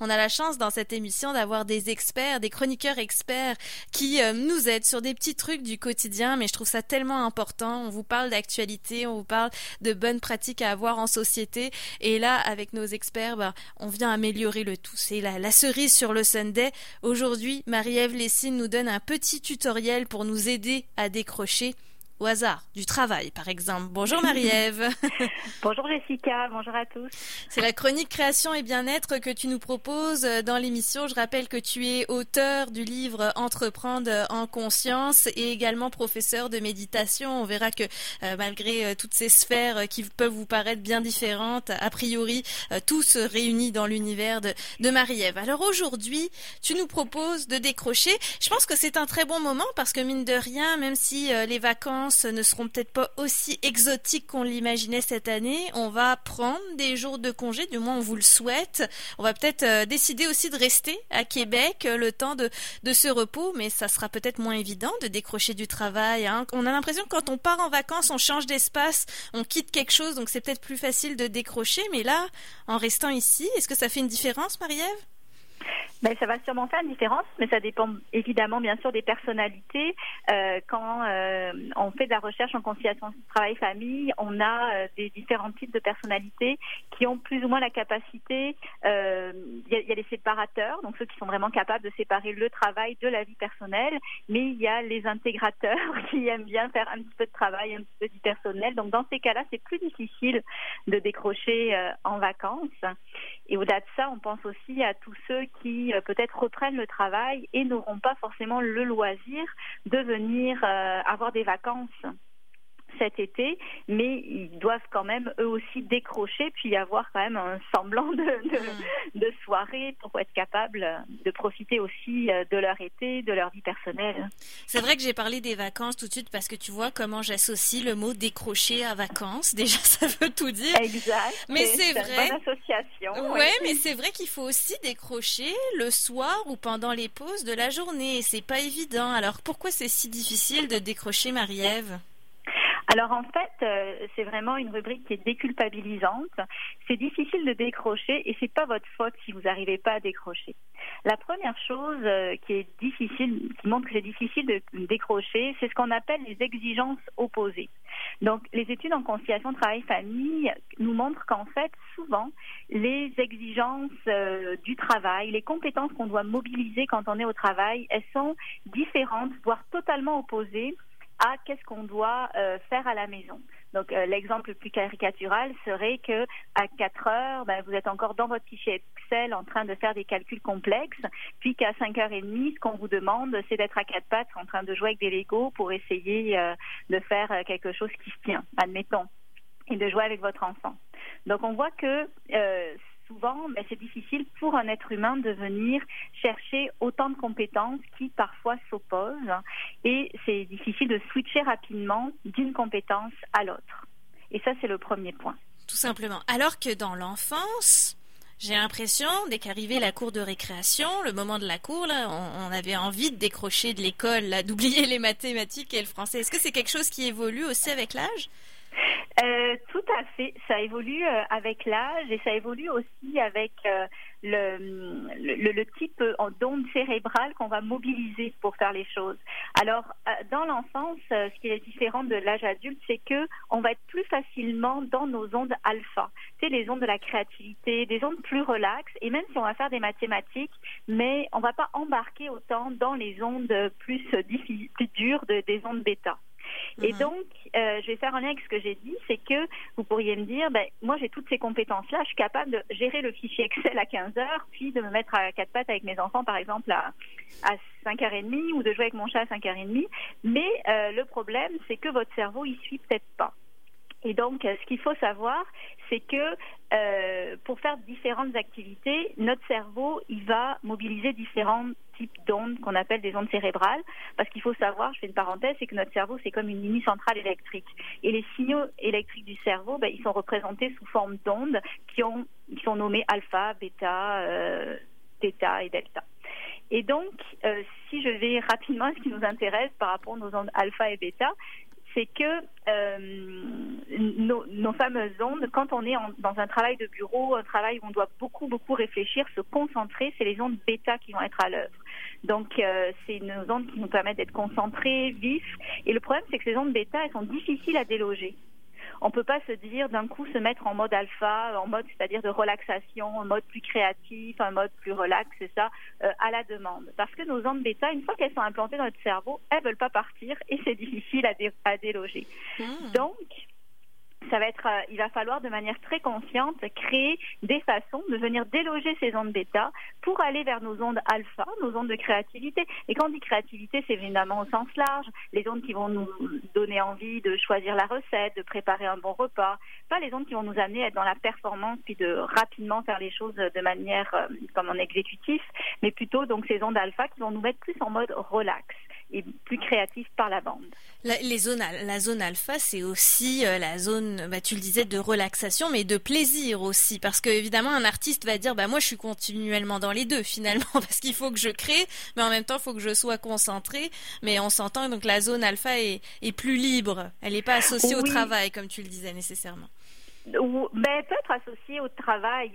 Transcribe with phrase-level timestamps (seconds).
[0.00, 3.56] On a la chance dans cette émission d'avoir des experts, des chroniqueurs experts
[3.92, 7.24] qui euh, nous aident sur des petits trucs du quotidien, mais je trouve ça tellement
[7.24, 7.82] important.
[7.82, 11.70] On vous parle d'actualité, on vous parle de bonnes pratiques à avoir en société,
[12.00, 14.96] et là, avec nos experts, bah, on vient améliorer le tout.
[14.96, 16.72] C'est la, la, cerise sur le Sunday.
[17.02, 21.74] Aujourd'hui, Marie-Ève Lessine nous donne un petit tutoriel pour nous aider à décrocher
[22.18, 23.88] au hasard, du travail par exemple.
[23.90, 24.88] Bonjour Marie-Ève.
[25.62, 27.10] bonjour Jessica, bonjour à tous.
[27.48, 31.08] C'est la chronique création et bien-être que tu nous proposes dans l'émission.
[31.08, 36.58] Je rappelle que tu es auteur du livre Entreprendre en conscience et également professeur de
[36.58, 37.42] méditation.
[37.42, 37.84] On verra que
[38.22, 42.80] euh, malgré euh, toutes ces sphères qui peuvent vous paraître bien différentes, a priori, euh,
[42.84, 45.38] tout se réunit dans l'univers de, de Marie-Ève.
[45.38, 46.30] Alors aujourd'hui,
[46.62, 48.16] tu nous proposes de décrocher.
[48.40, 51.28] Je pense que c'est un très bon moment parce que mine de rien, même si
[51.46, 55.70] les vacances ne seront peut-être pas aussi exotiques qu'on l'imaginait cette année.
[55.74, 58.88] On va prendre des jours de congé, du moins on vous le souhaite.
[59.18, 62.50] On va peut-être euh, décider aussi de rester à Québec euh, le temps de,
[62.82, 66.26] de ce repos, mais ça sera peut-être moins évident de décrocher du travail.
[66.26, 66.46] Hein.
[66.52, 69.92] On a l'impression que quand on part en vacances, on change d'espace, on quitte quelque
[69.92, 71.82] chose, donc c'est peut-être plus facile de décrocher.
[71.92, 72.26] Mais là,
[72.66, 75.15] en restant ici, est-ce que ça fait une différence, Marie-Ève?
[76.02, 79.96] Ben, ça va sûrement faire une différence, mais ça dépend évidemment bien sûr des personnalités.
[80.30, 85.10] Euh, quand euh, on fait de la recherche en conciliation travail-famille, on a euh, des
[85.10, 86.58] différents types de personnalités
[86.90, 88.56] qui ont plus ou moins la capacité.
[88.84, 92.50] Il y, y, a les séparateurs, donc ceux qui sont vraiment capables de séparer le
[92.50, 95.76] travail de la vie personnelle, mais il y a les intégrateurs
[96.10, 98.74] qui aiment bien faire un petit peu de travail, un petit peu du personnel.
[98.74, 100.42] Donc dans ces cas-là, c'est plus difficile
[100.86, 102.68] de décrocher en vacances.
[103.48, 106.86] Et au-delà de ça, on pense aussi à tous ceux qui euh, peut-être reprennent le
[106.86, 109.44] travail et n'auront pas forcément le loisir
[109.86, 111.88] de venir euh, avoir des vacances
[112.98, 113.58] cet été,
[113.88, 118.48] mais ils doivent quand même eux aussi décrocher puis avoir quand même un semblant de,
[119.14, 119.32] de, mm.
[119.44, 120.86] soirée pour être capable
[121.24, 124.28] de profiter aussi euh, de leur été, de leur vie personnelle.
[124.66, 127.22] C'est vrai que j'ai parlé des vacances tout de suite parce que tu vois comment
[127.22, 129.54] j'associe le mot décrocher à vacances.
[129.54, 130.76] Déjà, ça veut tout dire.
[130.80, 131.46] Exact.
[131.48, 132.28] Mais c'est vrai.
[132.28, 133.32] Une bonne association.
[133.32, 137.52] Ouais, mais c'est vrai qu'il faut aussi décrocher le soir ou pendant les pauses de
[137.52, 138.22] la journée.
[138.22, 139.10] C'est pas évident.
[139.12, 141.98] Alors pourquoi c'est si difficile de décrocher, Marie-Ève?
[142.88, 146.38] Alors en fait, euh, c'est vraiment une rubrique qui est déculpabilisante.
[146.86, 150.54] C'est difficile de décrocher et c'est pas votre faute si vous n'arrivez pas à décrocher.
[151.04, 155.68] La première chose euh, qui est difficile, qui montre que c'est difficile de décrocher, c'est
[155.68, 157.68] ce qu'on appelle les exigences opposées.
[158.22, 162.30] Donc les études en conciliation travail-famille nous montrent qu'en fait, souvent,
[162.70, 167.88] les exigences euh, du travail, les compétences qu'on doit mobiliser quand on est au travail,
[167.90, 168.36] elles sont
[168.66, 170.76] différentes, voire totalement opposées
[171.24, 173.40] à qu'est-ce qu'on doit euh, faire à la maison.
[173.72, 178.14] Donc euh, l'exemple le plus caricatural serait que à 4 heures, ben, vous êtes encore
[178.14, 181.02] dans votre fichier Excel en train de faire des calculs complexes,
[181.40, 184.74] puis qu'à 5h30, ce qu'on vous demande, c'est d'être à quatre pattes en train de
[184.74, 186.54] jouer avec des Legos pour essayer euh,
[186.90, 189.06] de faire quelque chose qui se tient, admettons,
[189.68, 190.76] et de jouer avec votre enfant.
[191.26, 192.08] Donc on voit que
[193.06, 195.82] souvent, mais c'est difficile pour un être humain de venir
[196.20, 199.16] chercher autant de compétences qui parfois s'opposent
[199.84, 203.86] et c'est difficile de switcher rapidement d'une compétence à l'autre.
[204.30, 205.36] Et ça, c'est le premier point.
[205.66, 206.20] Tout simplement.
[206.26, 207.96] Alors que dans l'enfance,
[208.38, 212.52] j'ai l'impression, dès qu'arrivait la cour de récréation, le moment de la cour, là, on,
[212.52, 216.20] avait envie de décrocher de l'école, d'oublier les mathématiques et le français.
[216.20, 218.28] Est-ce que c'est quelque chose qui évolue aussi avec l'âge?
[219.24, 220.34] Euh, tout à fait.
[220.46, 223.86] Ça évolue euh, avec l'âge et ça évolue aussi avec euh,
[224.22, 224.58] le,
[225.16, 226.02] le, le, type
[226.38, 229.16] d'onde cérébrale qu'on va mobiliser pour faire les choses.
[229.58, 229.84] Alors,
[230.30, 234.04] dans l'enfance, ce qui est différent de l'âge adulte, c'est que on va être plus
[234.04, 236.10] facilement dans nos ondes alpha.
[236.40, 238.92] C'est les ondes de la créativité, des ondes plus relaxes.
[239.00, 240.54] Et même si on va faire des mathématiques,
[240.88, 244.04] mais on va pas embarquer autant dans les ondes plus,
[244.74, 246.18] plus dures de, des ondes bêta.
[246.82, 246.98] Et mhm.
[246.98, 249.84] donc, euh, je vais faire un lien avec ce que j'ai dit, c'est que vous
[249.84, 253.12] pourriez me dire, ben, moi j'ai toutes ces compétences-là, je suis capable de gérer le
[253.12, 256.24] fichier Excel à 15 heures, puis de me mettre à quatre pattes avec mes enfants,
[256.24, 256.92] par exemple, à,
[257.42, 259.86] à 5h30 ou de jouer avec mon chat à 5h30.
[260.24, 263.32] Mais euh, le problème, c'est que votre cerveau, il suit peut-être pas.
[264.06, 265.44] Et donc, euh, ce qu'il faut savoir,
[265.88, 266.36] c'est que
[266.72, 271.66] euh, pour faire différentes activités, notre cerveau, il va mobiliser différents
[271.96, 273.82] types d'ondes qu'on appelle des ondes cérébrales.
[274.16, 276.60] Parce qu'il faut savoir, je fais une parenthèse, c'est que notre cerveau, c'est comme une
[276.60, 277.66] mini centrale électrique.
[278.04, 281.60] Et les signaux électriques du cerveau, ben, ils sont représentés sous forme d'ondes
[281.92, 284.76] qui, ont, qui sont nommées alpha, bêta, euh,
[285.20, 286.04] et delta.
[286.70, 287.12] Et donc,
[287.44, 290.90] euh, si je vais rapidement à ce qui nous intéresse par rapport aux ondes alpha
[290.90, 291.30] et bêta,
[291.96, 292.98] c'est que euh,
[293.98, 297.90] nos, fameuses ondes, quand on est dans un travail de bureau, un travail où on
[297.90, 301.74] doit beaucoup, beaucoup réfléchir, se concentrer, c'est les ondes bêta qui vont être à l'œuvre.
[302.24, 305.56] Donc, euh, c'est nos ondes qui nous permettent d'être concentrés, vifs.
[305.86, 308.36] Et le problème, c'est que ces ondes bêta, elles sont difficiles à déloger.
[309.00, 311.86] On ne peut pas se dire d'un coup se mettre en mode alpha, en mode
[311.88, 315.70] c'est-à-dire de relaxation, en mode plus créatif, un mode plus relax, c'est ça,
[316.02, 316.92] euh, à la demande.
[316.96, 319.76] Parce que nos ondes bêta, une fois qu'elles sont implantées dans notre cerveau, elles veulent
[319.76, 321.26] pas partir et c'est difficile
[321.64, 322.26] à, déloger.
[322.58, 322.92] Hmm.
[322.94, 323.16] Donc,
[324.32, 329.14] euh, il va falloir de manière très consciente créer des façons de venir déloger ces
[329.14, 329.70] ondes bêta
[330.02, 332.66] pour aller vers nos ondes alpha, nos ondes de créativité.
[332.88, 336.08] Et quand on dit créativité, c'est évidemment au sens large, les ondes qui vont nous
[336.54, 339.58] donner envie de choisir la recette, de préparer un bon repas,
[339.88, 342.82] pas les ondes qui vont nous amener à être dans la performance puis de rapidement
[342.82, 345.42] faire les choses de manière euh, comme en exécutif,
[345.82, 348.64] mais plutôt donc ces ondes alpha qui vont nous mettre plus en mode relax
[349.12, 350.64] et plus créatif par la bande.
[351.04, 354.84] La, les zones, la zone alpha, c'est aussi euh, la zone, bah, tu le disais,
[354.84, 358.80] de relaxation, mais de plaisir aussi, parce que évidemment, un artiste va dire, bah moi,
[358.80, 361.86] je suis continuellement dans les deux finalement, parce qu'il faut que je crée,
[362.16, 363.90] mais en même temps, il faut que je sois concentré.
[364.22, 367.94] Mais on s'entend, donc la zone alpha est, est plus libre, elle n'est pas associée
[367.94, 369.68] au travail, comme tu le disais nécessairement.
[370.26, 372.50] Ben, peut être associé au travail.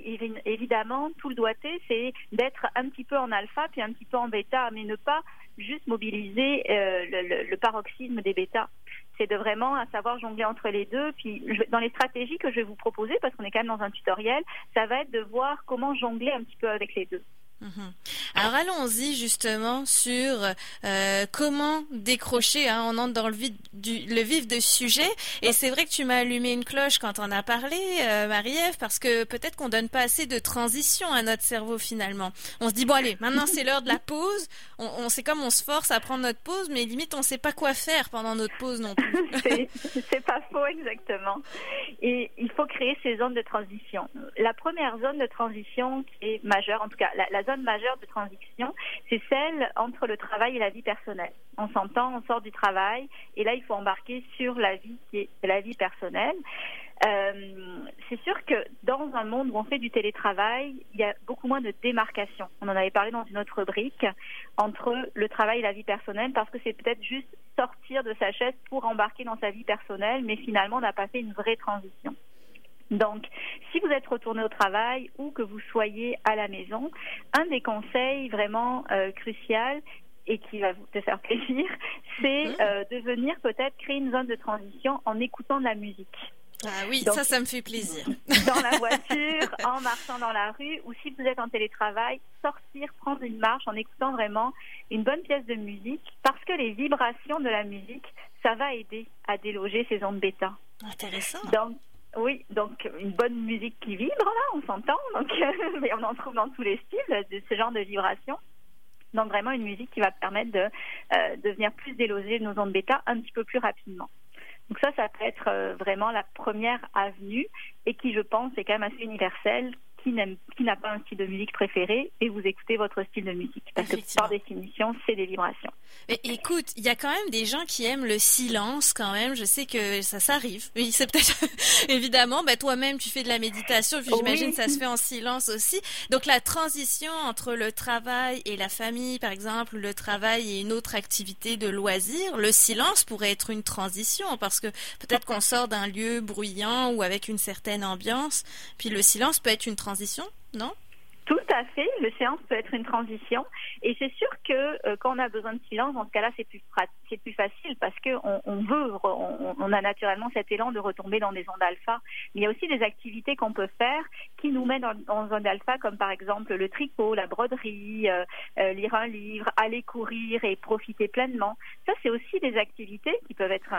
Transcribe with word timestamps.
Évidemment, 0.45 1.09
tout 1.17 1.29
le 1.29 1.35
doigté, 1.35 1.81
c'est 1.87 2.13
d'être 2.33 2.67
un 2.75 2.89
petit 2.89 3.05
peu 3.05 3.17
en 3.17 3.31
alpha 3.31 3.67
puis 3.71 3.81
un 3.81 3.93
petit 3.93 4.05
peu 4.05 4.17
en 4.17 4.27
bêta, 4.27 4.69
mais 4.71 4.83
ne 4.83 4.95
pas 4.97 5.21
juste 5.57 5.87
mobiliser 5.87 6.63
euh, 6.69 7.45
le, 7.49 7.55
paroxysme 7.57 8.21
des 8.21 8.33
bêta. 8.33 8.69
C'est 9.17 9.29
de 9.29 9.35
vraiment 9.35 9.75
savoir 9.91 10.19
jongler 10.19 10.43
entre 10.43 10.69
les 10.69 10.85
deux. 10.85 11.13
Puis 11.13 11.43
dans 11.69 11.79
les 11.79 11.89
stratégies 11.89 12.37
que 12.37 12.49
je 12.49 12.57
vais 12.57 12.63
vous 12.63 12.75
proposer, 12.75 13.17
parce 13.21 13.33
qu'on 13.35 13.45
est 13.45 13.51
quand 13.51 13.59
même 13.59 13.77
dans 13.77 13.83
un 13.83 13.91
tutoriel, 13.91 14.43
ça 14.73 14.85
va 14.87 15.01
être 15.01 15.11
de 15.11 15.21
voir 15.21 15.63
comment 15.65 15.95
jongler 15.95 16.31
un 16.31 16.43
petit 16.43 16.57
peu 16.57 16.69
avec 16.69 16.93
les 16.95 17.05
deux. 17.05 17.23
Mhm. 17.61 17.93
Alors 18.33 18.55
allons-y 18.55 19.15
justement 19.15 19.85
sur 19.85 20.39
euh, 20.83 21.25
comment 21.31 21.83
décrocher. 21.91 22.67
Hein, 22.67 22.83
on 22.87 22.97
entre 22.97 23.13
dans 23.13 23.29
le 23.29 23.35
vif 23.35 24.47
du, 24.47 24.61
sujet. 24.61 25.07
Et 25.43 25.53
c'est 25.53 25.69
vrai 25.69 25.85
que 25.85 25.91
tu 25.91 26.03
m'as 26.03 26.17
allumé 26.17 26.53
une 26.53 26.65
cloche 26.65 26.97
quand 26.97 27.19
on 27.19 27.29
a 27.31 27.43
parlé, 27.43 27.77
euh, 28.01 28.27
Marie-Ève, 28.27 28.77
parce 28.79 28.97
que 28.97 29.25
peut-être 29.25 29.55
qu'on 29.55 29.69
donne 29.69 29.89
pas 29.89 30.01
assez 30.01 30.25
de 30.25 30.39
transition 30.39 31.11
à 31.11 31.21
notre 31.21 31.43
cerveau 31.43 31.77
finalement. 31.77 32.31
On 32.61 32.69
se 32.69 32.73
dit 32.73 32.85
bon 32.85 32.95
allez, 32.95 33.15
maintenant 33.19 33.45
c'est 33.45 33.63
l'heure 33.63 33.83
de 33.83 33.87
la 33.87 33.99
pause. 33.99 34.47
On, 34.79 34.89
on 34.97 35.09
sait 35.09 35.23
comme 35.23 35.41
on 35.41 35.51
se 35.51 35.63
force 35.63 35.91
à 35.91 35.99
prendre 35.99 36.23
notre 36.23 36.39
pause, 36.39 36.69
mais 36.69 36.85
limite 36.85 37.13
on 37.13 37.21
sait 37.21 37.37
pas 37.37 37.51
quoi 37.51 37.75
faire 37.75 38.09
pendant 38.09 38.33
notre 38.33 38.57
pause 38.57 38.81
non 38.81 38.95
plus. 38.95 39.13
c'est 40.09 40.25
pas 40.25 40.41
faux 40.51 40.65
exactement. 40.65 41.37
Et 42.01 42.31
il 42.39 42.49
faut 42.51 42.65
créer 42.65 42.97
ces 43.03 43.17
zones 43.17 43.35
de 43.35 43.41
transition. 43.43 44.09
La 44.37 44.53
première 44.55 44.97
zone 44.97 45.19
de 45.19 45.27
transition 45.27 46.03
qui 46.03 46.25
est 46.25 46.43
majeure, 46.43 46.81
en 46.81 46.89
tout 46.89 46.97
cas 46.97 47.09
la 47.15 47.43
zone 47.43 47.50
majeure 47.57 47.97
de 47.97 48.05
transition, 48.05 48.73
c'est 49.09 49.21
celle 49.29 49.71
entre 49.75 50.07
le 50.07 50.17
travail 50.17 50.55
et 50.55 50.59
la 50.59 50.69
vie 50.69 50.81
personnelle. 50.81 51.33
On 51.57 51.67
s'entend, 51.69 52.15
on 52.15 52.21
sort 52.23 52.41
du 52.41 52.51
travail, 52.51 53.09
et 53.35 53.43
là, 53.43 53.53
il 53.53 53.63
faut 53.63 53.73
embarquer 53.73 54.23
sur 54.37 54.55
la 54.55 54.75
vie 54.75 54.97
qui 55.09 55.19
est 55.19 55.29
la 55.43 55.61
vie 55.61 55.75
personnelle. 55.75 56.35
Euh, 57.05 57.79
c'est 58.09 58.19
sûr 58.21 58.35
que 58.45 58.53
dans 58.83 59.09
un 59.15 59.23
monde 59.23 59.49
où 59.49 59.57
on 59.57 59.63
fait 59.63 59.79
du 59.79 59.89
télétravail, 59.89 60.75
il 60.93 60.99
y 60.99 61.03
a 61.03 61.15
beaucoup 61.25 61.47
moins 61.47 61.61
de 61.61 61.73
démarcation. 61.81 62.47
On 62.61 62.67
en 62.67 62.75
avait 62.75 62.91
parlé 62.91 63.09
dans 63.09 63.23
une 63.25 63.39
autre 63.39 63.57
rubrique 63.57 64.05
entre 64.57 64.95
le 65.13 65.29
travail 65.29 65.59
et 65.59 65.63
la 65.63 65.71
vie 65.71 65.83
personnelle 65.83 66.31
parce 66.31 66.49
que 66.51 66.59
c'est 66.63 66.73
peut-être 66.73 67.03
juste 67.03 67.35
sortir 67.57 68.03
de 68.03 68.13
sa 68.19 68.31
chaise 68.31 68.53
pour 68.69 68.85
embarquer 68.85 69.23
dans 69.23 69.37
sa 69.37 69.49
vie 69.49 69.63
personnelle, 69.63 70.23
mais 70.23 70.35
finalement 70.35 70.77
on 70.77 70.81
n'a 70.81 70.93
pas 70.93 71.07
fait 71.07 71.21
une 71.21 71.33
vraie 71.33 71.55
transition. 71.55 72.15
Donc, 72.91 73.25
si 73.71 73.79
vous 73.79 73.87
êtes 73.87 74.05
retourné 74.05 74.43
au 74.43 74.49
travail 74.49 75.09
ou 75.17 75.31
que 75.31 75.41
vous 75.41 75.59
soyez 75.71 76.17
à 76.25 76.35
la 76.35 76.47
maison, 76.49 76.91
un 77.33 77.45
des 77.47 77.61
conseils 77.61 78.27
vraiment 78.29 78.83
euh, 78.91 79.11
crucial 79.13 79.81
et 80.27 80.37
qui 80.37 80.59
va 80.59 80.73
vous 80.73 80.85
faire 80.91 81.19
plaisir, 81.23 81.65
c'est 82.21 82.45
mhm. 82.45 82.55
euh, 82.59 82.83
de 82.91 82.97
venir 82.97 83.35
peut-être 83.41 83.75
créer 83.77 83.97
une 83.97 84.11
zone 84.11 84.27
de 84.27 84.35
transition 84.35 85.01
en 85.05 85.19
écoutant 85.19 85.59
de 85.59 85.65
la 85.65 85.75
musique. 85.75 86.17
Ah 86.63 86.85
oui, 86.89 86.99
ça, 86.99 87.23
ça 87.23 87.39
me 87.39 87.45
fait 87.45 87.63
plaisir. 87.63 88.05
Dans 88.45 88.61
la 88.61 88.77
voiture, 88.77 89.49
en 89.65 89.81
marchant 89.81 90.19
dans 90.19 90.31
la 90.31 90.51
rue, 90.51 90.79
ou 90.85 90.93
si 91.01 91.09
vous 91.09 91.25
êtes 91.25 91.39
en 91.39 91.49
télétravail, 91.49 92.21
sortir, 92.43 92.93
prendre 92.99 93.23
une 93.23 93.39
marche 93.39 93.63
en 93.67 93.73
écoutant 93.73 94.11
vraiment 94.11 94.53
une 94.91 95.01
bonne 95.03 95.21
pièce 95.21 95.45
de 95.47 95.55
musique, 95.55 96.05
parce 96.21 96.43
que 96.45 96.53
les 96.53 96.73
vibrations 96.73 97.39
de 97.39 97.49
la 97.49 97.63
musique, 97.63 98.05
ça 98.43 98.53
va 98.55 98.75
aider 98.75 99.07
à 99.27 99.37
déloger 99.37 99.87
ces 99.89 100.03
ondes 100.03 100.19
bêta. 100.19 100.53
Intéressant. 100.83 101.39
Donc, 101.51 101.77
oui, 102.17 102.45
donc 102.49 102.89
une 102.99 103.11
bonne 103.11 103.35
musique 103.45 103.79
qui 103.79 103.95
vibre, 103.95 104.25
là, 104.25 104.31
on 104.53 104.61
s'entend, 104.63 104.97
donc, 105.13 105.31
mais 105.81 105.93
on 105.93 106.03
en 106.03 106.13
trouve 106.13 106.33
dans 106.33 106.49
tous 106.49 106.61
les 106.61 106.77
styles 106.87 107.25
de 107.31 107.41
ce 107.47 107.55
genre 107.55 107.71
de 107.71 107.79
vibration. 107.79 108.37
Donc 109.13 109.27
vraiment 109.27 109.51
une 109.51 109.63
musique 109.63 109.91
qui 109.91 109.99
va 109.99 110.11
permettre 110.11 110.51
de, 110.51 110.59
euh, 110.59 111.35
venir 111.43 111.71
plus 111.73 111.93
déloger 111.93 112.39
nos 112.39 112.57
ondes 112.57 112.71
bêta 112.71 113.01
un 113.05 113.19
petit 113.19 113.31
peu 113.31 113.43
plus 113.43 113.59
rapidement. 113.59 114.09
Donc 114.69 114.79
ça, 114.79 114.91
ça 114.95 115.09
peut 115.09 115.25
être 115.25 115.47
euh, 115.47 115.75
vraiment 115.75 116.11
la 116.11 116.23
première 116.33 116.79
avenue 116.93 117.45
et 117.85 117.93
qui, 117.93 118.13
je 118.13 118.21
pense, 118.21 118.53
est 118.57 118.63
quand 118.63 118.79
même 118.79 118.91
assez 118.91 119.03
universelle, 119.03 119.73
qui 120.03 120.63
n'a 120.63 120.75
pas 120.75 120.91
un 120.91 120.99
style 121.01 121.17
de 121.17 121.25
musique 121.25 121.51
préféré 121.53 122.11
et 122.19 122.29
vous 122.29 122.39
écoutez 122.39 122.77
votre 122.77 123.03
style 123.03 123.25
de 123.25 123.31
musique 123.31 123.65
parce 123.75 123.87
que 123.87 123.97
par 124.15 124.29
définition 124.29 124.93
c'est 125.05 125.15
des 125.15 125.25
vibrations. 125.25 125.71
Mais 126.09 126.19
écoute, 126.23 126.67
il 126.77 126.83
y 126.83 126.89
a 126.89 126.95
quand 126.95 127.11
même 127.11 127.29
des 127.29 127.45
gens 127.45 127.63
qui 127.67 127.85
aiment 127.85 128.05
le 128.05 128.17
silence 128.17 128.93
quand 128.93 129.11
même. 129.11 129.35
Je 129.35 129.45
sais 129.45 129.65
que 129.65 130.01
ça 130.01 130.19
s'arrive. 130.19 130.69
Oui, 130.75 130.91
c'est 130.91 131.11
peut-être 131.11 131.45
évidemment. 131.89 132.43
Bah, 132.43 132.55
toi-même 132.55 132.97
tu 132.97 133.09
fais 133.09 133.23
de 133.23 133.27
la 133.27 133.39
méditation. 133.39 133.99
J'imagine 134.01 134.49
que 134.49 134.55
ça 134.55 134.67
se 134.67 134.77
fait 134.77 134.87
en 134.87 134.97
silence 134.97 135.49
aussi. 135.49 135.79
Donc 136.09 136.25
la 136.25 136.39
transition 136.39 137.11
entre 137.25 137.53
le 137.53 137.71
travail 137.71 138.41
et 138.45 138.57
la 138.57 138.69
famille, 138.69 139.19
par 139.19 139.31
exemple, 139.31 139.77
le 139.77 139.93
travail 139.93 140.51
et 140.51 140.61
une 140.61 140.71
autre 140.71 140.95
activité 140.95 141.57
de 141.57 141.67
loisir, 141.67 142.37
le 142.37 142.51
silence 142.51 143.03
pourrait 143.03 143.31
être 143.31 143.49
une 143.49 143.63
transition 143.63 144.37
parce 144.37 144.59
que 144.59 144.67
peut-être 144.99 145.25
qu'on 145.25 145.41
sort 145.41 145.67
d'un 145.67 145.87
lieu 145.87 146.21
bruyant 146.21 146.91
ou 146.93 147.03
avec 147.03 147.27
une 147.27 147.37
certaine 147.37 147.83
ambiance, 147.83 148.43
puis 148.77 148.89
le 148.89 149.01
silence 149.01 149.39
peut 149.39 149.49
être 149.49 149.67
une 149.67 149.75
transition 149.75 149.90
transition, 149.91 150.23
non? 150.53 150.71
Tout 151.25 151.47
à 151.53 151.63
fait. 151.75 151.89
Le 152.01 152.11
séance 152.17 152.39
peut 152.47 152.55
être 152.55 152.73
une 152.73 152.85
transition. 152.85 153.45
Et 153.83 153.95
c'est 153.99 154.11
sûr 154.13 154.29
que 154.47 154.87
euh, 154.87 154.95
quand 154.99 155.15
on 155.15 155.19
a 155.19 155.27
besoin 155.27 155.53
de 155.53 155.59
silence, 155.69 155.93
dans 155.93 156.05
ce 156.05 156.11
cas-là, 156.11 156.31
c'est 156.35 156.45
plus, 156.45 156.61
plus 157.17 157.33
facile 157.33 157.75
parce 157.79 157.93
qu'on 158.03 158.41
on 158.45 158.63
veut, 158.63 158.93
on, 159.03 159.71
a 159.71 159.81
naturellement 159.81 160.29
cet 160.33 160.51
élan 160.51 160.71
de 160.71 160.79
retomber 160.79 161.19
dans 161.19 161.31
des 161.31 161.45
ondes 161.47 161.61
alpha. 161.61 161.99
Mais 162.33 162.41
il 162.41 162.43
y 162.43 162.47
a 162.47 162.49
aussi 162.49 162.67
des 162.67 162.81
activités 162.81 163.35
qu'on 163.35 163.53
peut 163.53 163.69
faire 163.77 164.03
qui 164.37 164.49
nous 164.49 164.65
mettent 164.65 164.81
dans, 164.81 165.27
ondes 165.31 165.45
alpha, 165.45 165.77
comme 165.77 165.97
par 165.97 166.09
exemple 166.09 166.55
le 166.55 166.69
tricot, 166.69 167.13
la 167.13 167.27
broderie, 167.27 168.09
euh, 168.09 168.23
euh, 168.59 168.73
lire 168.73 168.95
un 168.95 169.07
livre, 169.07 169.49
aller 169.57 169.83
courir 169.83 170.43
et 170.43 170.55
profiter 170.55 171.07
pleinement. 171.07 171.57
Ça, 171.85 171.93
c'est 172.01 172.09
aussi 172.09 172.39
des 172.41 172.57
activités 172.57 173.17
qui 173.27 173.33
peuvent 173.33 173.51
être 173.51 173.73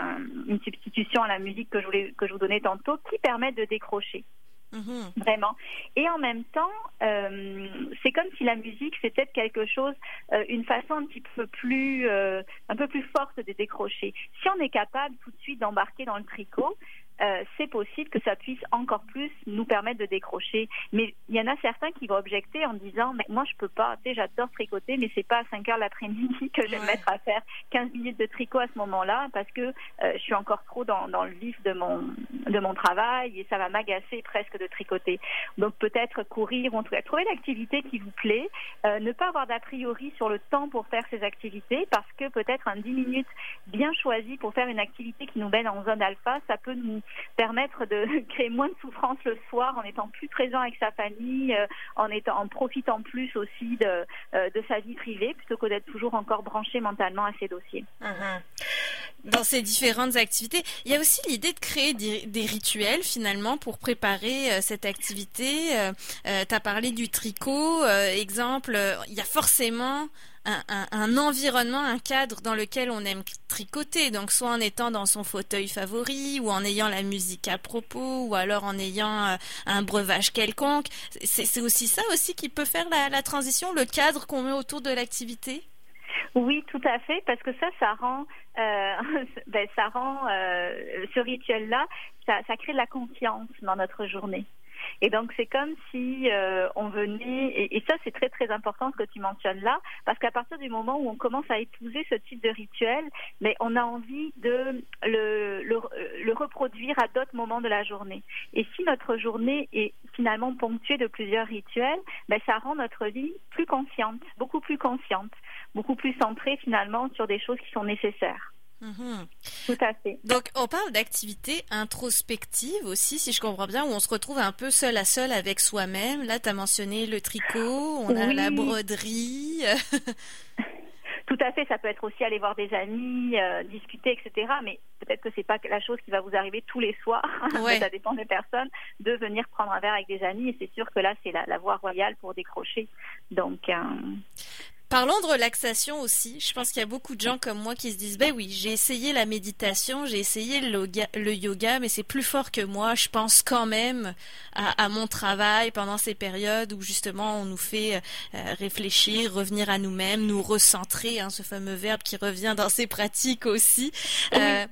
une 0.47 0.61
substitution 0.61 1.23
à 1.23 1.27
la 1.27 1.39
musique 1.39 1.71
que 1.71 1.81
je, 1.81 1.85
voulais, 1.85 2.13
que 2.17 2.27
je 2.27 2.33
vous 2.33 2.39
donnais 2.39 2.61
tantôt, 2.61 2.97
qui 3.09 3.17
permettent 3.17 3.57
de 3.57 3.65
décrocher. 3.65 4.23
Mhm. 4.73 5.13
Vraiment. 5.17 5.55
Et 5.95 6.09
en 6.09 6.17
même 6.17 6.43
temps, 6.45 6.71
euh, 7.03 7.67
c'est 8.01 8.11
comme 8.11 8.25
si 8.37 8.43
la 8.43 8.55
musique 8.55 8.95
c'était 9.01 9.27
quelque 9.27 9.65
chose, 9.67 9.93
euh, 10.33 10.43
une 10.49 10.65
façon 10.65 10.95
un 10.95 11.05
petit 11.05 11.21
peu 11.35 11.45
plus, 11.45 12.09
euh, 12.09 12.41
un 12.69 12.75
peu 12.75 12.87
plus 12.87 13.03
forte 13.15 13.37
de 13.37 13.53
décrocher. 13.53 14.13
Si 14.41 14.49
on 14.49 14.59
est 14.59 14.69
capable 14.69 15.15
tout 15.23 15.29
de 15.29 15.37
suite 15.41 15.59
d'embarquer 15.59 16.05
dans 16.05 16.17
le 16.17 16.23
tricot, 16.23 16.75
euh, 17.23 17.43
c'est 17.57 17.67
possible 17.67 18.09
que 18.09 18.19
ça 18.21 18.35
puisse 18.35 18.59
encore 18.71 19.03
plus 19.07 19.31
nous 19.47 19.65
permettre 19.65 19.99
de 19.99 20.05
décrocher. 20.05 20.67
Mais 20.91 21.13
il 21.29 21.35
y 21.35 21.41
en 21.41 21.47
a 21.47 21.55
certains 21.61 21.91
qui 21.91 22.07
vont 22.07 22.15
objecter 22.15 22.65
en 22.65 22.73
disant 22.73 23.13
mais 23.13 23.25
moi 23.29 23.43
je 23.49 23.55
peux 23.57 23.69
pas, 23.69 23.95
tu 24.03 24.09
sais, 24.09 24.15
j'adore 24.15 24.51
tricoter, 24.51 24.97
mais 24.97 25.09
c'est 25.15 25.27
pas 25.27 25.39
à 25.39 25.43
5 25.51 25.67
heures 25.69 25.77
l'après-midi 25.77 26.49
que 26.53 26.65
je 26.65 26.71
vais 26.71 26.79
me 26.79 26.85
mettre 26.85 27.07
à 27.09 27.17
faire 27.19 27.41
15 27.71 27.93
minutes 27.93 28.19
de 28.19 28.25
tricot 28.25 28.59
à 28.59 28.67
ce 28.67 28.77
moment-là 28.77 29.27
parce 29.33 29.49
que 29.51 29.61
euh, 29.61 29.71
je 30.15 30.19
suis 30.19 30.33
encore 30.33 30.63
trop 30.65 30.83
dans, 30.83 31.07
dans, 31.07 31.23
le 31.23 31.31
vif 31.31 31.61
de 31.63 31.73
mon 31.73 32.01
de 32.47 32.59
mon 32.59 32.73
travail 32.73 33.39
et 33.39 33.47
ça 33.49 33.57
va 33.57 33.69
m'agacer 33.69 34.21
presque 34.23 34.59
de 34.59 34.67
tricoter. 34.67 35.19
Donc 35.57 35.73
peut-être 35.75 36.23
courir 36.23 36.73
ou 36.73 36.77
en 36.77 36.83
tout 36.83 36.91
cas 36.91 37.01
trouver 37.01 37.23
l'activité 37.25 37.83
qui 37.83 37.99
vous 37.99 38.11
plaît, 38.11 38.49
euh, 38.85 38.99
ne 38.99 39.11
pas 39.11 39.29
avoir 39.29 39.47
d'a 39.47 39.59
priori 39.59 40.11
sur 40.17 40.29
le 40.29 40.39
temps 40.39 40.67
pour 40.67 40.87
faire 40.87 41.03
ces 41.09 41.23
activités 41.23 41.87
parce 41.89 42.11
que 42.17 42.27
peut-être 42.29 42.67
un 42.67 42.75
10 42.75 42.89
minutes 42.91 43.27
bien 43.67 43.93
choisi 43.93 44.37
pour 44.37 44.53
faire 44.53 44.67
une 44.67 44.79
activité 44.79 45.25
qui 45.27 45.39
nous 45.39 45.49
mène 45.49 45.67
en 45.67 45.83
zone 45.83 46.01
alpha, 46.01 46.39
ça 46.47 46.57
peut 46.57 46.73
nous 46.73 47.01
permettre 47.35 47.85
de 47.85 48.19
créer 48.29 48.49
moins 48.49 48.67
de 48.67 48.75
souffrance 48.81 49.17
le 49.25 49.37
soir 49.49 49.77
en 49.77 49.83
étant 49.83 50.07
plus 50.09 50.27
présent 50.27 50.59
avec 50.59 50.75
sa 50.79 50.91
famille, 50.91 51.53
euh, 51.53 51.67
en 51.95 52.07
étant 52.07 52.37
en 52.37 52.47
profitant 52.47 53.01
plus 53.01 53.35
aussi 53.35 53.77
de, 53.77 54.05
euh, 54.33 54.49
de 54.49 54.63
sa 54.67 54.79
vie 54.79 54.95
privée 54.95 55.33
plutôt 55.33 55.57
que 55.57 55.67
d'être 55.67 55.85
toujours 55.85 56.13
encore 56.13 56.43
branché 56.43 56.79
mentalement 56.79 57.25
à 57.25 57.31
ses 57.39 57.47
dossiers. 57.47 57.85
Mhm. 58.01 58.41
Dans 59.23 59.43
ces 59.43 59.61
différentes 59.61 60.15
activités, 60.15 60.63
il 60.85 60.91
y 60.91 60.95
a 60.95 60.99
aussi 60.99 61.21
l'idée 61.29 61.53
de 61.53 61.59
créer 61.59 61.93
des, 61.93 62.45
rituels 62.45 63.03
finalement 63.03 63.57
pour 63.57 63.77
préparer 63.77 64.51
euh, 64.51 64.61
cette 64.61 64.85
activité. 64.85 65.69
tu 66.25 66.55
as 66.55 66.59
parlé 66.59 66.91
du 66.91 67.09
tricot, 67.09 67.85
exemple, 67.87 68.77
il 69.07 69.13
y 69.13 69.21
a 69.21 69.25
forcément 69.25 70.07
un, 70.45 71.17
environnement, 71.17 71.79
un 71.79 71.99
cadre 71.99 72.41
dans 72.41 72.55
lequel 72.55 72.91
on 72.91 73.05
aime 73.05 73.23
tricoter. 73.47 74.11
Donc 74.11 74.31
soit 74.31 74.49
en 74.49 74.59
étant 74.59 74.91
dans 74.91 75.05
son 75.05 75.23
fauteuil 75.23 75.67
favori, 75.67 76.39
ou 76.39 76.51
en 76.51 76.63
ayant 76.63 76.89
la 76.89 77.03
musique 77.03 77.47
à 77.47 77.57
propos, 77.57 78.25
ou 78.25 78.35
alors 78.35 78.63
en 78.63 78.77
ayant 78.77 79.25
euh, 79.25 79.35
un 79.65 79.81
breuvage 79.81 80.33
quelconque. 80.33 80.87
C'est 81.23 81.61
aussi 81.61 81.87
ça 81.87 82.01
aussi 82.11 82.33
qui 82.33 82.49
peut 82.49 82.65
faire 82.65 82.87
la, 82.89 83.23
transition, 83.23 83.73
le 83.73 83.85
cadre 83.85 84.27
qu'on 84.27 84.43
met 84.43 84.51
autour 84.51 84.81
de 84.81 84.89
l'activité? 84.89 85.63
Oui, 86.35 86.63
tout 86.67 86.81
à 86.83 86.97
fait, 86.99 87.21
parce 87.25 87.41
que 87.43 87.53
ça, 87.53 87.67
ça 87.79 87.93
rend, 87.93 88.25
euh, 88.57 88.95
ben, 89.47 89.67
ça 89.75 89.89
rend 89.89 90.27
euh, 90.27 91.05
ce 91.13 91.19
rituel-là, 91.19 91.85
ça, 92.25 92.39
ça 92.47 92.57
crée 92.57 92.71
de 92.71 92.77
la 92.77 92.87
confiance 92.87 93.49
dans 93.61 93.75
notre 93.75 94.07
journée. 94.07 94.45
Et 95.01 95.09
donc 95.09 95.33
c'est 95.37 95.45
comme 95.45 95.73
si 95.91 96.29
euh, 96.31 96.69
on 96.75 96.89
venait, 96.89 97.67
et, 97.71 97.83
ça 97.87 97.95
c'est 98.03 98.11
très 98.11 98.29
très 98.29 98.49
important 98.49 98.91
ce 98.91 99.03
que 99.03 99.09
tu 99.09 99.19
mentionnes 99.19 99.61
là, 99.61 99.79
parce 100.05 100.17
qu'à 100.19 100.31
partir 100.31 100.57
du 100.57 100.69
moment 100.69 100.97
où 100.99 101.09
on 101.09 101.15
commence 101.15 101.49
à 101.49 101.59
épouser 101.59 102.05
ce 102.09 102.15
type 102.15 102.41
de 102.43 102.49
rituel, 102.49 103.03
mais 103.41 103.55
on 103.59 103.75
a 103.75 103.83
envie 103.83 104.33
de 104.37 104.83
le, 105.03 105.63
le, 105.63 105.81
le 106.23 106.33
reproduire 106.33 106.97
à 106.99 107.07
d'autres 107.07 107.35
moments 107.35 107.61
de 107.61 107.67
la 107.67 107.83
journée. 107.83 108.23
Et 108.53 108.65
si 108.75 108.83
notre 108.83 109.17
journée 109.17 109.69
est 109.73 109.93
finalement 110.13 110.53
ponctuée 110.53 110.97
de 110.97 111.07
plusieurs 111.07 111.47
rituels, 111.47 111.99
ben, 112.29 112.39
ça 112.45 112.57
rend 112.59 112.75
notre 112.75 113.07
vie 113.07 113.33
plus 113.51 113.65
consciente, 113.65 114.21
beaucoup 114.37 114.59
plus 114.59 114.77
consciente, 114.77 115.31
beaucoup 115.75 115.95
plus 115.95 116.13
centrée 116.21 116.57
finalement 116.57 117.09
sur 117.15 117.27
des 117.27 117.39
choses 117.39 117.59
qui 117.59 117.71
sont 117.71 117.83
nécessaires. 117.83 118.53
Mhm. 118.83 119.27
Tout 119.65 119.77
à 119.79 119.93
fait. 119.93 120.19
Donc, 120.25 120.49
on 120.55 120.67
parle 120.67 120.91
d'activités 120.91 121.63
introspectives 121.71 122.85
aussi, 122.85 123.17
si 123.17 123.31
je 123.31 123.39
comprends 123.39 123.65
bien, 123.65 123.85
où 123.85 123.87
on 123.87 123.99
se 124.01 124.09
retrouve 124.09 124.39
un 124.39 124.51
peu 124.51 124.71
seul 124.71 124.97
à 124.97 125.05
seul 125.05 125.31
avec 125.31 125.61
soi-même. 125.61 126.23
Là, 126.23 126.37
tu 126.39 126.49
as 126.49 126.53
mentionné 126.53 127.05
le 127.05 127.21
tricot, 127.21 127.99
on 127.99 128.13
a 128.15 128.33
la 128.33 128.51
broderie. 128.51 129.63
Tout 131.25 131.37
à 131.39 131.53
fait, 131.53 131.65
ça 131.65 131.77
peut 131.77 131.87
être 131.87 132.03
aussi 132.03 132.23
aller 132.23 132.37
voir 132.37 132.53
des 132.55 132.71
amis, 132.73 133.39
euh, 133.39 133.63
discuter, 133.63 134.11
etc. 134.11 134.51
Mais 134.63 134.79
peut-être 134.99 135.21
que 135.21 135.29
c'est 135.33 135.43
pas 135.43 135.57
la 135.69 135.79
chose 135.79 135.97
qui 136.03 136.11
va 136.11 136.19
vous 136.19 136.35
arriver 136.35 136.61
tous 136.67 136.81
les 136.81 136.95
soirs. 137.01 137.23
ça 137.79 137.89
dépend 137.89 138.13
des 138.13 138.25
personnes 138.25 138.69
de 138.99 139.13
venir 139.13 139.47
prendre 139.49 139.71
un 139.71 139.79
verre 139.79 139.93
avec 139.93 140.07
des 140.07 140.21
amis. 140.23 140.49
Et 140.49 140.57
c'est 140.59 140.71
sûr 140.73 140.85
que 140.91 140.99
là, 140.99 141.13
c'est 141.23 141.31
la, 141.31 141.57
voie 141.57 141.77
royale 141.77 142.17
pour 142.17 142.33
décrocher. 142.33 142.89
Donc, 143.31 143.69
euh, 143.69 143.73
Parlons 144.93 145.19
de 145.21 145.25
relaxation 145.25 146.01
aussi. 146.01 146.39
Je 146.39 146.53
pense 146.53 146.69
qu'il 146.69 146.79
y 146.79 146.83
a 146.83 146.85
beaucoup 146.85 147.15
de 147.15 147.21
gens 147.21 147.39
comme 147.39 147.57
moi 147.57 147.73
qui 147.73 147.91
se 147.91 147.97
disent, 147.97 148.19
ben 148.19 148.31
oui, 148.31 148.47
j'ai 148.51 148.69
essayé 148.69 149.11
la 149.11 149.25
méditation, 149.25 150.05
j'ai 150.05 150.19
essayé 150.19 150.61
le 150.61 151.33
yoga, 151.33 151.79
mais 151.79 151.89
c'est 151.89 152.03
plus 152.03 152.21
fort 152.21 152.51
que 152.51 152.61
moi. 152.61 152.93
Je 152.93 153.09
pense 153.09 153.41
quand 153.41 153.65
même 153.65 154.13
à, 154.53 154.89
mon 154.89 155.07
travail 155.07 155.71
pendant 155.71 155.97
ces 155.97 156.13
périodes 156.13 156.73
où 156.73 156.81
justement 156.83 157.41
on 157.41 157.45
nous 157.45 157.57
fait 157.57 158.03
euh, 158.35 158.53
réfléchir, 158.59 159.33
revenir 159.33 159.71
à 159.71 159.79
nous-mêmes, 159.79 160.27
nous 160.27 160.43
recentrer, 160.43 161.19
hein, 161.19 161.31
ce 161.31 161.41
fameux 161.41 161.73
verbe 161.73 162.03
qui 162.03 162.15
revient 162.15 162.53
dans 162.55 162.69
ces 162.69 162.85
pratiques 162.85 163.47
aussi. 163.47 163.91
Euh, 164.33 164.67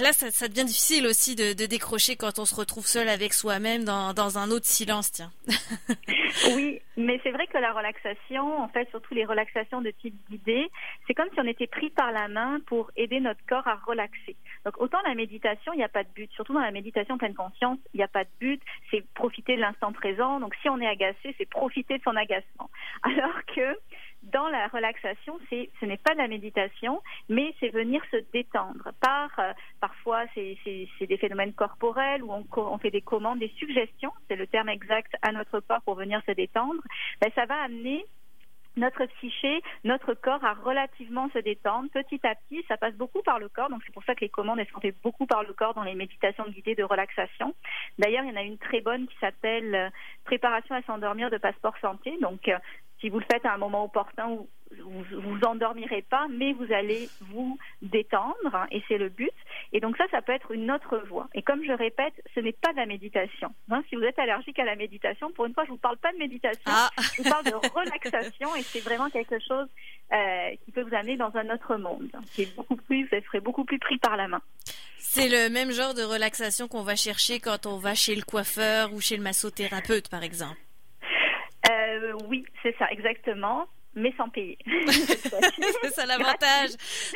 là, 0.00 0.12
ça, 0.14 0.48
devient 0.48 0.64
difficile 0.64 1.06
aussi 1.06 1.36
de, 1.36 1.52
décrocher 1.66 2.16
quand 2.16 2.38
on 2.38 2.46
se 2.46 2.54
retrouve 2.54 2.86
seul 2.86 3.10
avec 3.10 3.34
soi-même 3.34 3.84
dans, 3.84 4.14
dans 4.14 4.38
un 4.38 4.50
autre 4.50 4.66
silence, 4.66 5.12
tiens. 5.12 5.30
oui, 6.54 6.80
mais 6.96 7.20
c'est 7.22 7.30
vrai 7.30 7.46
que 7.46 7.58
la 7.58 7.72
relaxation, 7.72 8.62
en 8.62 8.68
fait, 8.68 8.88
surtout 8.90 9.14
les 9.14 9.24
relaxations 9.24 9.41
de 9.82 9.90
type 9.90 10.14
guidé, 10.30 10.70
c'est 11.06 11.14
comme 11.14 11.28
si 11.32 11.40
on 11.40 11.46
était 11.46 11.66
pris 11.66 11.90
par 11.90 12.12
la 12.12 12.28
main 12.28 12.60
pour 12.66 12.90
aider 12.96 13.20
notre 13.20 13.44
corps 13.46 13.66
à 13.66 13.76
relaxer. 13.86 14.36
Donc 14.64 14.80
autant 14.80 14.98
la 15.06 15.14
méditation, 15.14 15.72
il 15.72 15.78
n'y 15.78 15.84
a 15.84 15.88
pas 15.88 16.04
de 16.04 16.08
but. 16.14 16.30
Surtout 16.32 16.54
dans 16.54 16.60
la 16.60 16.70
méditation 16.70 17.18
pleine 17.18 17.34
conscience, 17.34 17.78
il 17.94 17.98
n'y 17.98 18.04
a 18.04 18.08
pas 18.08 18.24
de 18.24 18.30
but. 18.40 18.62
C'est 18.90 19.04
profiter 19.14 19.56
de 19.56 19.60
l'instant 19.60 19.92
présent. 19.92 20.40
Donc 20.40 20.54
si 20.62 20.68
on 20.68 20.80
est 20.80 20.86
agacé, 20.86 21.34
c'est 21.38 21.48
profiter 21.48 21.98
de 21.98 22.02
son 22.02 22.16
agacement. 22.16 22.70
Alors 23.02 23.44
que 23.54 23.76
dans 24.22 24.48
la 24.48 24.68
relaxation, 24.68 25.38
c'est, 25.50 25.68
ce 25.80 25.86
n'est 25.86 25.96
pas 25.96 26.12
de 26.12 26.18
la 26.18 26.28
méditation, 26.28 27.02
mais 27.28 27.54
c'est 27.58 27.70
venir 27.70 28.02
se 28.10 28.18
détendre. 28.32 28.92
Par, 29.00 29.30
euh, 29.38 29.52
parfois, 29.80 30.24
c'est, 30.34 30.56
des 31.00 31.16
phénomènes 31.16 31.52
corporels 31.52 32.22
où 32.22 32.32
on, 32.32 32.44
on, 32.56 32.78
fait 32.78 32.90
des 32.90 33.00
commandes, 33.00 33.40
des 33.40 33.52
suggestions, 33.58 34.12
c'est 34.28 34.36
le 34.36 34.46
terme 34.46 34.68
exact 34.68 35.12
à 35.22 35.32
notre 35.32 35.58
corps 35.60 35.82
pour 35.82 35.96
venir 35.96 36.22
se 36.26 36.32
détendre. 36.32 36.80
Ben, 37.20 37.30
ça 37.34 37.46
va 37.46 37.62
amener 37.62 38.06
notre 38.76 39.04
psyché, 39.06 39.62
notre 39.84 40.14
corps 40.14 40.44
à 40.44 40.54
relativement 40.54 41.28
se 41.30 41.38
détendre 41.38 41.90
petit 41.90 42.20
à 42.26 42.34
petit. 42.34 42.64
Ça 42.68 42.76
passe 42.76 42.94
beaucoup 42.94 43.22
par 43.22 43.38
le 43.38 43.48
corps, 43.48 43.68
donc 43.68 43.82
c'est 43.84 43.92
pour 43.92 44.04
ça 44.04 44.14
que 44.14 44.20
les 44.20 44.28
commandes 44.28 44.60
sont 44.72 44.80
faites 44.80 45.00
beaucoup 45.02 45.26
par 45.26 45.42
le 45.42 45.52
corps 45.52 45.74
dans 45.74 45.84
les 45.84 45.94
méditations 45.94 46.44
guidées 46.48 46.74
de 46.74 46.84
relaxation. 46.84 47.54
D'ailleurs, 47.98 48.24
il 48.24 48.30
y 48.30 48.32
en 48.32 48.40
a 48.40 48.42
une 48.42 48.58
très 48.58 48.80
bonne 48.80 49.06
qui 49.06 49.16
s'appelle 49.18 49.74
euh, 49.74 49.90
Préparation 50.24 50.74
à 50.74 50.82
s'endormir 50.82 51.30
de 51.30 51.38
passeport 51.38 51.76
santé. 51.80 52.16
Donc, 52.20 52.48
euh, 52.48 52.56
si 53.02 53.10
vous 53.10 53.18
le 53.18 53.26
faites 53.30 53.44
à 53.44 53.52
un 53.52 53.58
moment 53.58 53.84
opportun 53.84 54.38
vous 54.80 55.04
vous 55.20 55.40
endormirez 55.44 56.02
pas, 56.02 56.26
mais 56.30 56.52
vous 56.52 56.72
allez 56.72 57.08
vous 57.20 57.58
détendre, 57.82 58.54
hein, 58.54 58.66
et 58.70 58.82
c'est 58.88 58.98
le 58.98 59.08
but. 59.08 59.32
Et 59.72 59.80
donc 59.80 59.96
ça, 59.96 60.04
ça 60.10 60.22
peut 60.22 60.32
être 60.32 60.50
une 60.52 60.70
autre 60.70 61.02
voie. 61.08 61.28
Et 61.34 61.42
comme 61.42 61.62
je 61.64 61.72
répète, 61.72 62.14
ce 62.34 62.40
n'est 62.40 62.52
pas 62.52 62.72
de 62.72 62.78
la 62.78 62.86
méditation. 62.86 63.54
Hein. 63.70 63.82
si 63.88 63.96
vous 63.96 64.02
êtes 64.02 64.18
allergique 64.18 64.58
à 64.58 64.64
la 64.64 64.76
méditation, 64.76 65.30
pour 65.32 65.46
une 65.46 65.54
fois, 65.54 65.64
je 65.64 65.70
vous 65.70 65.76
parle 65.76 65.96
pas 65.98 66.12
de 66.12 66.18
méditation, 66.18 66.62
ah. 66.66 66.88
je 66.96 67.22
vous 67.22 67.28
parle 67.28 67.44
de 67.44 67.54
relaxation, 67.74 68.54
et 68.56 68.62
c'est 68.62 68.80
vraiment 68.80 69.10
quelque 69.10 69.38
chose 69.40 69.68
euh, 70.12 70.50
qui 70.64 70.72
peut 70.72 70.82
vous 70.82 70.94
amener 70.94 71.16
dans 71.16 71.34
un 71.34 71.48
autre 71.50 71.76
monde, 71.76 72.10
qui 72.32 72.42
est 72.42 72.56
beaucoup 72.56 72.76
plus, 72.76 73.04
vous 73.04 73.20
serez 73.26 73.40
beaucoup 73.40 73.64
plus 73.64 73.78
pris 73.78 73.98
par 73.98 74.16
la 74.16 74.28
main. 74.28 74.40
C'est 74.98 75.28
le 75.28 75.50
même 75.50 75.72
genre 75.72 75.94
de 75.94 76.02
relaxation 76.02 76.68
qu'on 76.68 76.82
va 76.82 76.96
chercher 76.96 77.38
quand 77.38 77.66
on 77.66 77.76
va 77.76 77.94
chez 77.94 78.14
le 78.14 78.22
coiffeur 78.22 78.92
ou 78.94 79.00
chez 79.00 79.16
le 79.16 79.22
massothérapeute, 79.22 80.08
par 80.08 80.22
exemple. 80.22 80.56
Euh, 81.92 82.14
oui, 82.28 82.44
c'est 82.62 82.76
ça, 82.78 82.90
exactement 82.90 83.68
mais 83.94 84.12
sans 84.16 84.28
payer. 84.28 84.58
c'est 84.88 85.94
ça 85.94 86.06
l'avantage. 86.06 86.70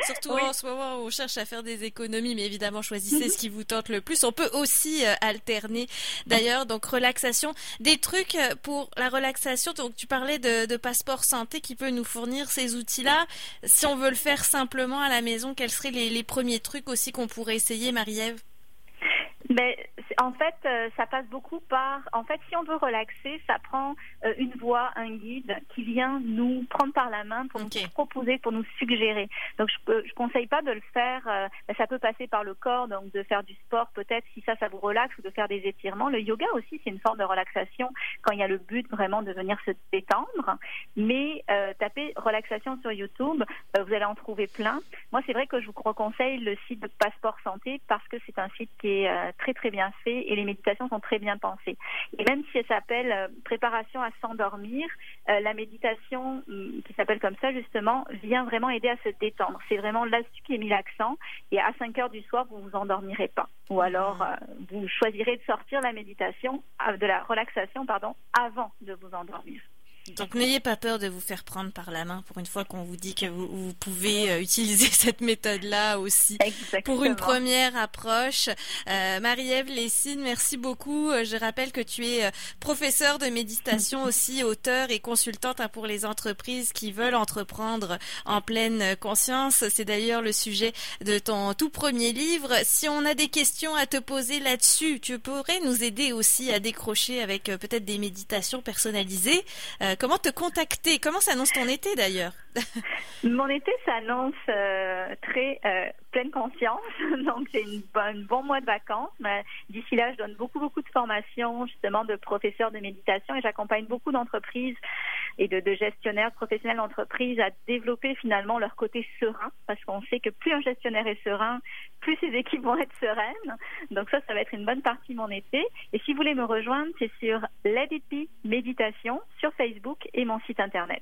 Surtout 0.05 0.31
en 0.31 0.53
ce 0.53 0.65
moment 0.65 0.97
où 0.97 1.07
on 1.07 1.09
cherche 1.09 1.37
à 1.37 1.45
faire 1.45 1.63
des 1.63 1.83
économies, 1.83 2.35
mais 2.35 2.45
évidemment 2.45 2.81
choisissez 2.81 3.29
ce 3.29 3.37
qui 3.37 3.49
vous 3.49 3.63
tente 3.63 3.89
le 3.89 4.01
plus. 4.01 4.23
On 4.23 4.31
peut 4.31 4.49
aussi 4.53 5.05
euh, 5.05 5.13
alterner. 5.21 5.87
D'ailleurs, 6.27 6.65
donc 6.65 6.85
relaxation, 6.85 7.53
des 7.79 7.97
trucs 7.97 8.35
euh, 8.35 8.55
pour 8.61 8.89
la 8.97 9.09
relaxation. 9.09 9.73
Donc 9.73 9.95
tu 9.95 10.07
parlais 10.07 10.39
de, 10.39 10.77
passeport 10.77 11.23
santé 11.23 11.59
qui 11.59 11.75
peut 11.75 11.89
nous 11.89 12.03
fournir 12.03 12.51
ces 12.51 12.75
outils-là. 12.75 13.25
Si 13.63 13.87
on 13.87 13.95
veut 13.95 14.09
le 14.09 14.15
faire 14.15 14.45
simplement 14.45 15.01
à 15.01 15.09
la 15.09 15.21
maison, 15.21 15.55
quels 15.55 15.71
seraient 15.71 15.91
les, 15.91 16.11
les 16.11 16.23
premiers 16.23 16.59
trucs 16.59 16.87
aussi 16.87 17.11
qu'on 17.11 17.27
pourrait 17.27 17.55
essayer, 17.55 17.91
Marie-Ève? 17.91 18.39
Mais 19.57 19.75
en 20.19 20.31
fait, 20.33 20.55
euh, 20.65 20.89
ça 20.95 21.07
passe 21.07 21.25
beaucoup 21.27 21.59
par. 21.61 22.01
En 22.13 22.23
fait, 22.23 22.39
si 22.47 22.55
on 22.55 22.63
veut 22.63 22.75
relaxer, 22.75 23.41
ça 23.47 23.57
prend 23.63 23.95
euh, 24.23 24.33
une 24.37 24.51
voix, 24.51 24.91
un 24.95 25.09
guide 25.09 25.55
qui 25.73 25.83
vient 25.83 26.19
nous 26.23 26.63
prendre 26.69 26.93
par 26.93 27.09
la 27.09 27.23
main 27.23 27.47
pour 27.47 27.61
nous 27.61 27.69
proposer, 27.91 28.37
pour 28.37 28.51
nous 28.51 28.63
suggérer. 28.77 29.27
Donc, 29.57 29.69
je 29.87 29.91
ne 29.91 30.13
conseille 30.15 30.45
pas 30.45 30.61
de 30.61 30.71
le 30.71 30.81
faire. 30.93 31.27
Euh, 31.27 31.47
ça 31.75 31.87
peut 31.87 31.97
passer 31.97 32.27
par 32.27 32.43
le 32.43 32.53
corps, 32.53 32.87
donc 32.87 33.11
de 33.11 33.23
faire 33.23 33.43
du 33.43 33.55
sport, 33.65 33.87
peut-être 33.95 34.25
si 34.35 34.41
ça, 34.41 34.55
ça 34.57 34.67
vous 34.67 34.77
relaxe, 34.77 35.17
ou 35.17 35.23
de 35.23 35.31
faire 35.31 35.47
des 35.47 35.61
étirements. 35.65 36.09
Le 36.09 36.21
yoga 36.21 36.45
aussi, 36.53 36.79
c'est 36.83 36.91
une 36.91 36.99
forme 36.99 37.17
de 37.17 37.23
relaxation 37.23 37.89
quand 38.21 38.33
il 38.33 38.39
y 38.39 38.43
a 38.43 38.47
le 38.47 38.59
but 38.59 38.87
vraiment 38.91 39.23
de 39.23 39.31
venir 39.31 39.57
se 39.65 39.71
détendre. 39.91 40.57
Mais 40.95 41.43
tapez 41.79 42.13
relaxation 42.15 42.79
sur 42.81 42.91
YouTube, 42.91 43.43
vous 43.75 43.93
allez 43.93 44.05
en 44.05 44.15
trouver 44.15 44.47
plein. 44.47 44.79
Moi, 45.11 45.21
c'est 45.25 45.33
vrai 45.33 45.47
que 45.47 45.59
je 45.59 45.65
vous 45.65 45.73
conseille 45.73 46.37
le 46.39 46.55
site 46.67 46.81
de 46.81 46.87
Passeport 46.99 47.37
Santé 47.43 47.81
parce 47.87 48.07
que 48.07 48.17
c'est 48.25 48.37
un 48.37 48.49
site 48.57 48.69
qui 48.79 48.89
est 48.89 49.33
très 49.37 49.46
très 49.53 49.71
bien 49.71 49.91
fait 50.03 50.29
et 50.29 50.35
les 50.35 50.43
méditations 50.43 50.87
sont 50.89 50.99
très 50.99 51.19
bien 51.19 51.37
pensées. 51.37 51.77
Et 52.17 52.23
même 52.25 52.43
si 52.51 52.59
elle 52.59 52.65
s'appelle 52.65 53.11
euh, 53.11 53.27
préparation 53.43 54.01
à 54.01 54.09
s'endormir, 54.21 54.87
euh, 55.29 55.39
la 55.39 55.53
méditation 55.53 56.43
mm, 56.47 56.81
qui 56.85 56.93
s'appelle 56.93 57.19
comme 57.19 57.35
ça 57.41 57.51
justement 57.51 58.05
vient 58.23 58.45
vraiment 58.45 58.69
aider 58.69 58.89
à 58.89 58.97
se 58.97 59.09
détendre. 59.19 59.59
C'est 59.69 59.77
vraiment 59.77 60.05
là-dessus 60.05 60.41
qui 60.45 60.55
est 60.55 60.57
mis 60.57 60.69
l'accent. 60.69 61.17
Et 61.51 61.59
à 61.59 61.71
5 61.79 61.97
heures 61.99 62.09
du 62.09 62.21
soir, 62.23 62.45
vous 62.49 62.59
vous 62.59 62.75
endormirez 62.75 63.27
pas. 63.29 63.47
Ou 63.69 63.81
alors 63.81 64.21
euh, 64.21 64.35
vous 64.69 64.87
choisirez 64.87 65.37
de 65.37 65.43
sortir 65.43 65.81
la 65.81 65.93
méditation, 65.93 66.63
de 66.99 67.05
la 67.05 67.23
relaxation 67.23 67.85
pardon, 67.85 68.15
avant 68.39 68.71
de 68.81 68.93
vous 68.93 69.13
endormir. 69.13 69.61
Donc 70.15 70.35
n'ayez 70.35 70.59
pas 70.59 70.77
peur 70.77 70.99
de 70.99 71.07
vous 71.07 71.19
faire 71.19 71.43
prendre 71.43 71.71
par 71.71 71.91
la 71.91 72.05
main 72.05 72.23
pour 72.27 72.37
une 72.37 72.45
fois 72.45 72.63
qu'on 72.63 72.83
vous 72.83 72.95
dit 72.95 73.13
que 73.13 73.25
vous, 73.25 73.73
pouvez 73.79 74.31
euh, 74.31 74.41
utiliser 74.41 74.85
cette 74.91 75.21
méthode-là 75.21 75.99
aussi 75.99 76.37
pour 76.85 77.03
une 77.03 77.15
première 77.15 77.75
approche. 77.75 78.49
Euh, 78.89 79.19
Marie-Ève 79.19 79.67
Lessine, 79.67 80.21
merci 80.21 80.57
beaucoup. 80.57 81.09
Euh, 81.09 81.25
je 81.25 81.35
rappelle 81.35 81.71
que 81.71 81.81
tu 81.81 82.05
es 82.05 82.31
professeure 82.59 83.19
de 83.19 83.27
méditation 83.27 84.03
aussi, 84.05 84.43
auteur 84.43 84.91
et 84.91 84.99
consultante 84.99 85.59
hein, 85.59 85.67
pour 85.67 85.85
les 85.85 86.05
entreprises 86.05 86.71
qui 86.71 86.91
veulent 86.91 87.15
entreprendre 87.15 87.97
en 88.25 88.41
pleine 88.41 88.95
conscience. 88.97 89.65
C'est 89.69 89.85
d'ailleurs 89.85 90.21
le 90.21 90.31
sujet 90.31 90.73
de 91.03 91.19
ton 91.19 91.53
tout 91.53 91.69
premier 91.69 92.13
livre. 92.13 92.53
Si 92.63 92.87
on 92.87 93.05
a 93.05 93.13
des 93.13 93.27
questions 93.27 93.75
à 93.75 93.85
te 93.85 93.97
poser 93.97 94.39
là-dessus, 94.39 94.99
tu 94.99 95.19
pourrais 95.19 95.59
nous 95.65 95.83
aider 95.83 96.13
aussi 96.13 96.51
à 96.51 96.59
décrocher 96.59 97.21
avec 97.21 97.43
peut-être 97.43 97.85
des 97.85 97.97
méditations 97.97 98.61
personnalisées 98.61 99.43
comment 99.97 100.17
te 100.17 100.29
contacter? 100.29 100.99
Comment 100.99 101.21
s'annonce 101.21 101.51
ton 101.51 101.67
été 101.67 101.95
d'ailleurs? 101.95 102.33
Mon 103.23 103.47
été 103.47 103.71
s'annonce 103.85 104.33
euh, 104.49 105.15
très 105.21 105.59
euh, 105.65 105.89
pleine 106.11 106.31
conscience, 106.31 106.81
donc 107.25 107.47
c'est 107.51 107.63
une 107.63 108.23
bon 108.23 108.43
mois 108.43 108.61
de 108.61 108.65
vacances. 108.65 109.11
Mais 109.19 109.43
d'ici 109.69 109.95
là, 109.95 110.11
je 110.13 110.17
donne 110.17 110.33
beaucoup 110.35 110.59
beaucoup 110.59 110.81
de 110.81 110.89
formations 110.89 111.65
justement 111.67 112.05
de 112.05 112.15
professeurs 112.15 112.71
de 112.71 112.79
méditation 112.79 113.35
et 113.35 113.41
j'accompagne 113.41 113.85
beaucoup 113.85 114.11
d'entreprises 114.11 114.75
et 115.37 115.47
de, 115.47 115.59
de 115.59 115.73
gestionnaires 115.75 116.31
professionnels 116.31 116.77
d'entreprise 116.77 117.39
à 117.39 117.49
développer 117.67 118.15
finalement 118.15 118.59
leur 118.59 118.75
côté 118.75 119.07
serein 119.19 119.51
parce 119.67 119.83
qu'on 119.83 120.01
sait 120.03 120.19
que 120.19 120.29
plus 120.29 120.53
un 120.53 120.61
gestionnaire 120.61 121.07
est 121.07 121.23
serein, 121.23 121.59
plus 121.99 122.17
ses 122.17 122.35
équipes 122.35 122.63
vont 122.63 122.77
être 122.77 122.95
sereines. 122.99 123.57
Donc 123.91 124.09
ça, 124.09 124.19
ça 124.27 124.33
va 124.33 124.41
être 124.41 124.53
une 124.53 124.65
bonne 124.65 124.81
partie 124.81 125.13
de 125.13 125.17
mon 125.17 125.29
été. 125.29 125.63
Et 125.93 125.99
si 125.99 126.11
vous 126.11 126.17
voulez 126.17 126.35
me 126.35 126.45
rejoindre, 126.45 126.91
c'est 126.99 127.11
sur 127.19 127.39
Let 127.65 127.89
Méditation 128.43 129.21
sur 129.39 129.53
Facebook 129.53 130.07
et 130.13 130.25
mon 130.25 130.39
site 130.41 130.59
internet. 130.59 131.01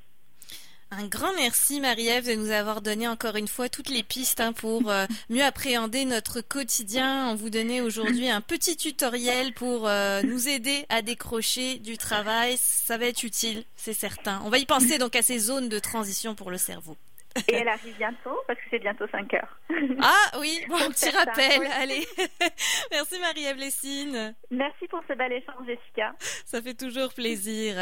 Un 0.98 1.08
grand 1.08 1.34
merci 1.36 1.82
Marie-Ève 1.82 2.26
de 2.26 2.36
nous 2.36 2.52
avoir 2.52 2.82
donné 2.82 3.06
encore 3.06 3.36
une 3.36 3.50
fois 3.50 3.68
toutes 3.68 3.90
les 3.90 4.02
pistes 4.02 4.40
hein, 4.40 4.54
pour 4.54 4.90
euh, 4.90 5.06
mieux 5.30 5.44
appréhender 5.44 6.06
notre 6.06 6.40
quotidien. 6.40 7.28
On 7.30 7.36
vous 7.36 7.50
donnait 7.50 7.82
aujourd'hui 7.82 8.30
un 8.30 8.40
petit 8.40 8.78
tutoriel 8.78 9.54
pour 9.54 9.90
euh, 9.90 10.22
nous 10.22 10.48
aider 10.48 10.86
à 10.88 11.02
décrocher 11.02 11.80
du 11.80 11.98
travail. 11.98 12.56
Ça 12.58 12.98
va 12.98 13.08
être 13.08 13.24
utile, 13.24 13.66
c'est 13.76 13.94
certain. 13.94 14.42
On 14.46 14.50
va 14.50 14.58
y 14.58 14.66
penser 14.66 14.98
donc 14.98 15.18
à 15.18 15.22
ces 15.22 15.38
zones 15.38 15.68
de 15.68 15.80
transition 15.80 16.34
pour 16.34 16.50
le 16.50 16.58
cerveau. 16.58 16.96
Et 17.50 17.56
elle 17.56 17.68
arrive 17.68 17.96
bientôt 17.98 18.40
parce 18.48 18.58
que 18.60 18.66
c'est 18.72 18.80
bientôt 18.80 19.06
5 19.12 19.34
heures. 19.34 19.60
Ah 20.02 20.40
oui, 20.40 20.62
bon, 20.70 20.76
un 20.76 20.90
petit 20.90 21.10
rappel. 21.10 21.68
Allez. 21.74 22.08
Merci 22.92 23.20
Marie-Ève 23.20 23.58
Lessine. 23.58 24.36
Merci 24.52 24.88
pour 24.88 25.02
ce 25.08 25.14
bel 25.14 25.34
échange, 25.34 25.66
Jessica. 25.66 26.14
Ça 26.46 26.62
fait 26.62 26.74
toujours 26.74 27.14
plaisir. 27.14 27.76